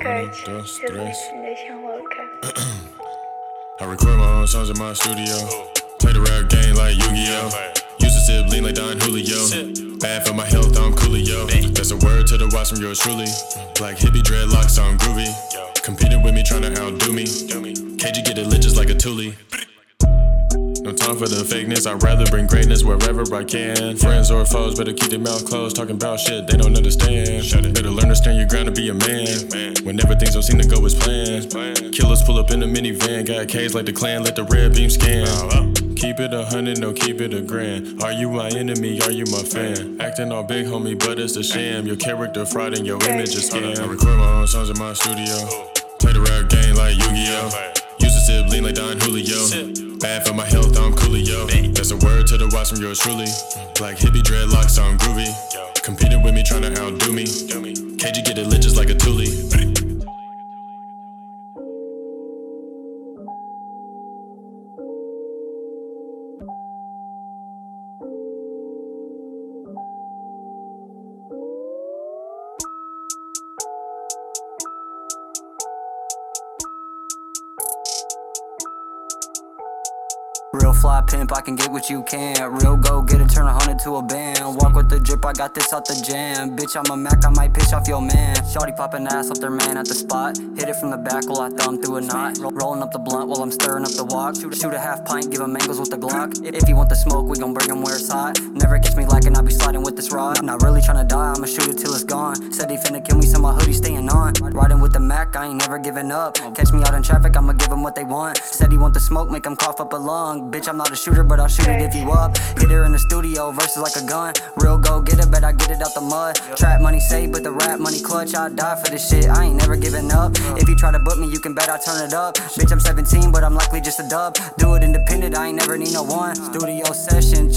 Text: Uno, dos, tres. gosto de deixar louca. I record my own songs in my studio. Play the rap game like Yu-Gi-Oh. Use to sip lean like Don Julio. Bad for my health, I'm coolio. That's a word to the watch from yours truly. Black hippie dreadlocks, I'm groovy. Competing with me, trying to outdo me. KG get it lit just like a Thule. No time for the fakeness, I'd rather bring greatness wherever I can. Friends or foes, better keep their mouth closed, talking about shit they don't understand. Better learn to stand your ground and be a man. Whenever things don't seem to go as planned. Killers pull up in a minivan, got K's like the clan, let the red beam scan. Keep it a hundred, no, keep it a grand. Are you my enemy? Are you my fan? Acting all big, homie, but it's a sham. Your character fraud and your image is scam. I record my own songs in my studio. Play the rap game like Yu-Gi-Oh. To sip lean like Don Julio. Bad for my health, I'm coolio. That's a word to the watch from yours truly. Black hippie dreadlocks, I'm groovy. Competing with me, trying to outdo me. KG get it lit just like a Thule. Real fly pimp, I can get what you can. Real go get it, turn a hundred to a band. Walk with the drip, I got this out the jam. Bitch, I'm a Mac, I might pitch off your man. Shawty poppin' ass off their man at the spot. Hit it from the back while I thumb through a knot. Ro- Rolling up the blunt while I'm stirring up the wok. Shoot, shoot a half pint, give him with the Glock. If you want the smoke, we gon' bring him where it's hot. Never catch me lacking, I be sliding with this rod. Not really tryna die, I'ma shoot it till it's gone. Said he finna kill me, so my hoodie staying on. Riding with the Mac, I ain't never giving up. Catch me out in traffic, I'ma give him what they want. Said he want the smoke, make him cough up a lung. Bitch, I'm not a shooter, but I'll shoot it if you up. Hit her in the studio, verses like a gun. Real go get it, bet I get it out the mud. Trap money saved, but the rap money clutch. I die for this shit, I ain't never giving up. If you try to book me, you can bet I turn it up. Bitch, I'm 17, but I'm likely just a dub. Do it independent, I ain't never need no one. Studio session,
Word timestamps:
Uno, 0.00 0.26
dos, 0.26 0.78
tres. 0.78 0.90
gosto 0.92 1.34
de 1.34 1.42
deixar 1.42 1.76
louca. 1.76 2.22
I 3.80 3.84
record 3.84 4.18
my 4.18 4.26
own 4.40 4.46
songs 4.46 4.70
in 4.70 4.78
my 4.78 4.92
studio. 4.92 5.36
Play 5.98 6.12
the 6.12 6.20
rap 6.20 6.48
game 6.48 6.74
like 6.74 6.96
Yu-Gi-Oh. 6.96 7.72
Use 8.00 8.14
to 8.14 8.20
sip 8.20 8.48
lean 8.48 8.64
like 8.64 8.74
Don 8.74 8.98
Julio. 9.00 9.98
Bad 10.00 10.26
for 10.26 10.34
my 10.34 10.44
health, 10.46 10.76
I'm 10.76 10.94
coolio. 10.94 11.46
That's 11.74 11.90
a 11.90 11.96
word 11.96 12.26
to 12.28 12.36
the 12.38 12.48
watch 12.52 12.70
from 12.70 12.80
yours 12.80 12.98
truly. 12.98 13.26
Black 13.76 13.96
hippie 13.96 14.22
dreadlocks, 14.22 14.78
I'm 14.78 14.98
groovy. 14.98 15.30
Competing 15.82 16.22
with 16.22 16.34
me, 16.34 16.42
trying 16.42 16.62
to 16.62 16.72
outdo 16.80 17.12
me. 17.12 17.24
KG 17.24 18.24
get 18.24 18.38
it 18.38 18.46
lit 18.46 18.62
just 18.62 18.76
like 18.76 18.90
a 18.90 18.94
Thule. 18.94 19.32
No 20.84 20.92
time 20.92 21.16
for 21.16 21.26
the 21.26 21.42
fakeness, 21.48 21.86
I'd 21.90 22.02
rather 22.02 22.26
bring 22.26 22.46
greatness 22.46 22.84
wherever 22.84 23.22
I 23.34 23.42
can. 23.44 23.96
Friends 23.96 24.30
or 24.30 24.44
foes, 24.44 24.76
better 24.76 24.92
keep 24.92 25.08
their 25.08 25.18
mouth 25.18 25.46
closed, 25.46 25.76
talking 25.76 25.96
about 25.96 26.20
shit 26.20 26.46
they 26.46 26.58
don't 26.58 26.76
understand. 26.76 27.74
Better 27.74 27.83
learn 27.94 28.08
to 28.08 28.16
stand 28.16 28.38
your 28.38 28.46
ground 28.46 28.68
and 28.68 28.76
be 28.76 28.88
a 28.88 28.94
man. 28.94 29.26
Whenever 29.84 30.14
things 30.14 30.34
don't 30.34 30.42
seem 30.42 30.58
to 30.60 30.68
go 30.68 30.84
as 30.84 30.94
planned. 30.94 31.50
Killers 31.94 32.22
pull 32.22 32.38
up 32.38 32.50
in 32.50 32.62
a 32.62 32.66
minivan, 32.66 33.26
got 33.26 33.48
K's 33.48 33.74
like 33.74 33.86
the 33.86 33.92
clan, 33.92 34.22
let 34.24 34.36
the 34.36 34.44
red 34.44 34.74
beam 34.74 34.90
scan. 34.90 35.74
Keep 35.94 36.20
it 36.20 36.34
a 36.34 36.44
hundred, 36.44 36.80
no, 36.80 36.92
keep 36.92 37.20
it 37.20 37.32
a 37.32 37.40
grand. 37.40 38.02
Are 38.02 38.12
you 38.12 38.30
my 38.30 38.48
enemy? 38.48 39.00
Are 39.02 39.10
you 39.10 39.24
my 39.30 39.42
fan? 39.42 40.00
Acting 40.00 40.32
all 40.32 40.42
big, 40.42 40.66
homie, 40.66 40.98
but 40.98 41.18
it's 41.18 41.36
a 41.36 41.42
sham. 41.42 41.86
Your 41.86 41.96
character 41.96 42.44
fraud 42.44 42.76
and 42.76 42.86
your 42.86 43.02
image 43.04 43.34
is 43.34 43.48
scam. 43.48 43.78
I 43.78 43.86
record 43.86 44.18
my 44.18 44.32
own 44.40 44.46
songs 44.46 44.70
in 44.70 44.78
my 44.78 44.92
studio. 44.92 45.36
Play 46.00 46.12
the 46.12 46.20
rap 46.20 46.50
game 46.50 46.74
like 46.76 46.96
Yu-Gi-Oh. 46.96 47.72
To 48.00 48.10
sip 48.10 48.48
lean 48.48 48.64
like 48.64 48.74
Don 48.74 49.00
Julio. 49.00 49.98
Bad 49.98 50.26
for 50.26 50.34
my 50.34 50.44
health, 50.44 50.76
I'm 50.76 50.92
coolio. 50.92 51.74
That's 51.74 51.90
a 51.90 51.96
word 51.96 52.26
to 52.28 52.36
the 52.36 52.48
watch 52.52 52.70
from 52.70 52.80
yours 52.80 52.98
truly. 52.98 53.26
Black 53.76 53.96
hippie 53.96 54.22
dreadlocks, 54.22 54.78
I'm 54.78 54.98
groovy. 54.98 55.43
Competing 55.84 56.22
with 56.22 56.32
me, 56.32 56.42
trying 56.42 56.62
to 56.62 56.80
outdo 56.80 57.12
me. 57.12 57.24
KG 57.24 58.24
get 58.24 58.38
it 58.38 58.46
lit 58.46 58.62
just 58.62 58.74
like 58.74 58.88
a 58.88 58.94
Thule. 58.94 59.53
Real 80.54 80.72
fly 80.72 81.02
pimp, 81.02 81.32
I 81.32 81.40
can 81.40 81.56
get 81.56 81.72
what 81.72 81.90
you 81.90 82.04
can. 82.04 82.52
Real 82.62 82.76
go 82.76 83.02
get 83.02 83.20
it, 83.20 83.28
turn 83.28 83.46
a 83.46 83.52
hundred 83.52 83.80
to 83.80 83.96
a 83.96 84.02
band. 84.02 84.38
Walk 84.56 84.74
with 84.74 84.88
the 84.88 85.00
drip, 85.00 85.24
I 85.24 85.32
got 85.32 85.52
this 85.52 85.72
out 85.72 85.84
the 85.84 86.00
jam. 86.06 86.56
Bitch, 86.56 86.76
I'm 86.76 86.88
a 86.92 86.96
Mac, 86.96 87.24
I 87.24 87.30
might 87.30 87.52
pitch 87.52 87.72
off 87.72 87.88
your 87.88 88.00
man. 88.00 88.36
Shawty 88.36 88.76
poppin' 88.76 89.08
ass 89.08 89.32
off 89.32 89.40
their 89.40 89.50
man 89.50 89.76
at 89.76 89.86
the 89.86 89.94
spot. 89.94 90.38
Hit 90.56 90.68
it 90.68 90.76
from 90.76 90.90
the 90.90 90.96
back 90.96 91.28
while 91.28 91.40
I 91.40 91.50
thumb 91.50 91.82
through 91.82 91.96
a 91.96 92.00
knot. 92.00 92.38
Ro- 92.38 92.50
Rolling 92.50 92.82
up 92.82 92.92
the 92.92 93.00
blunt 93.00 93.28
while 93.28 93.42
I'm 93.42 93.50
stirring 93.50 93.84
up 93.84 93.90
the 93.92 94.04
wok. 94.04 94.36
Shoot, 94.36 94.54
shoot 94.54 94.72
a 94.72 94.78
half 94.78 95.04
pint, 95.04 95.32
give 95.32 95.40
him 95.40 95.54
with 95.54 95.90
the 95.90 95.98
Glock. 95.98 96.38
If 96.44 96.68
you 96.68 96.76
want 96.76 96.88
the 96.88 96.94
smoke, 96.94 97.26
we 97.26 97.36
gon' 97.36 97.52
bring 97.52 97.68
him 97.68 97.82
where 97.82 97.96
it's 97.96 98.08
hot. 98.08 98.38
Never 98.52 98.78
catch 98.78 98.94
me 98.94 99.06
lacking, 99.06 99.36
I 99.36 99.42
be 99.42 99.50
sliding 99.50 99.82
with 99.82 99.96
this 99.96 100.12
rod. 100.12 100.42
Not 100.44 100.62
really 100.62 100.80
tryna 100.80 101.08
die, 101.08 101.32
I'ma 101.34 101.46
shoot 101.46 101.68
it 101.68 101.78
till 101.78 101.94
it's 101.94 102.04
gone. 102.04 102.52
Said 102.52 102.70
he 102.70 102.76
finna 102.76 103.04
kill 103.04 103.18
me, 103.18 103.26
so 103.26 103.40
my 103.40 103.52
hoodie 103.52 103.72
staying 103.72 104.08
on. 104.08 104.34
Riding 104.40 104.80
with 104.80 104.92
the 104.92 105.00
Mac, 105.00 105.34
I 105.34 105.46
ain't 105.46 105.58
never 105.58 105.78
giving 105.78 106.12
up. 106.12 106.36
Catch 106.54 106.72
me 106.72 106.82
out 106.84 106.94
in 106.94 107.02
traffic, 107.02 107.36
I'ma 107.36 107.54
give 107.54 107.72
him 107.72 107.82
what 107.82 107.96
they 107.96 108.04
want. 108.04 108.38
Said 108.38 108.70
he 108.70 108.78
want 108.78 108.94
the 108.94 109.00
smoke, 109.00 109.30
make 109.30 109.46
him 109.46 109.56
cough 109.56 109.80
up 109.80 109.92
a 109.92 109.96
lung. 109.96 110.43
Bitch, 110.50 110.68
I'm 110.68 110.76
not 110.76 110.90
a 110.92 110.96
shooter, 110.96 111.24
but 111.24 111.40
I'll 111.40 111.48
shoot 111.48 111.68
it 111.68 111.80
if 111.80 111.94
you 111.94 112.10
up. 112.12 112.36
Hit 112.58 112.70
her 112.70 112.84
in 112.84 112.92
the 112.92 112.98
studio, 112.98 113.50
verses 113.50 113.78
like 113.78 113.96
a 113.96 114.06
gun. 114.06 114.34
Real 114.56 114.78
go 114.78 115.00
get 115.00 115.18
it, 115.18 115.30
bet 115.30 115.44
I 115.44 115.52
get 115.52 115.70
it 115.70 115.80
out 115.80 115.94
the 115.94 116.00
mud. 116.00 116.36
Trap 116.56 116.80
money 116.80 117.00
saved, 117.00 117.32
but 117.32 117.42
the 117.42 117.50
rap 117.50 117.80
money 117.80 118.00
clutch. 118.00 118.34
I 118.34 118.50
die 118.50 118.76
for 118.82 118.90
this 118.90 119.08
shit, 119.08 119.26
I 119.26 119.44
ain't 119.44 119.56
never 119.56 119.76
giving 119.76 120.10
up. 120.12 120.32
If 120.60 120.68
you 120.68 120.76
try 120.76 120.92
to 120.92 120.98
book 120.98 121.18
me, 121.18 121.30
you 121.30 121.40
can 121.40 121.54
bet 121.54 121.68
I 121.68 121.78
turn 121.78 122.02
it 122.06 122.12
up. 122.12 122.34
Bitch, 122.34 122.72
I'm 122.72 122.80
17, 122.80 123.32
but 123.32 123.42
I'm 123.42 123.54
likely 123.54 123.80
just 123.80 124.00
a 124.00 124.08
dub. 124.08 124.36
Do 124.58 124.74
it 124.74 124.82
independent, 124.82 125.34
I 125.34 125.48
ain't 125.48 125.56
never 125.56 125.78
need 125.78 125.92
no 125.92 126.02
one. 126.02 126.34
Studio 126.34 126.92
session, 126.92 127.50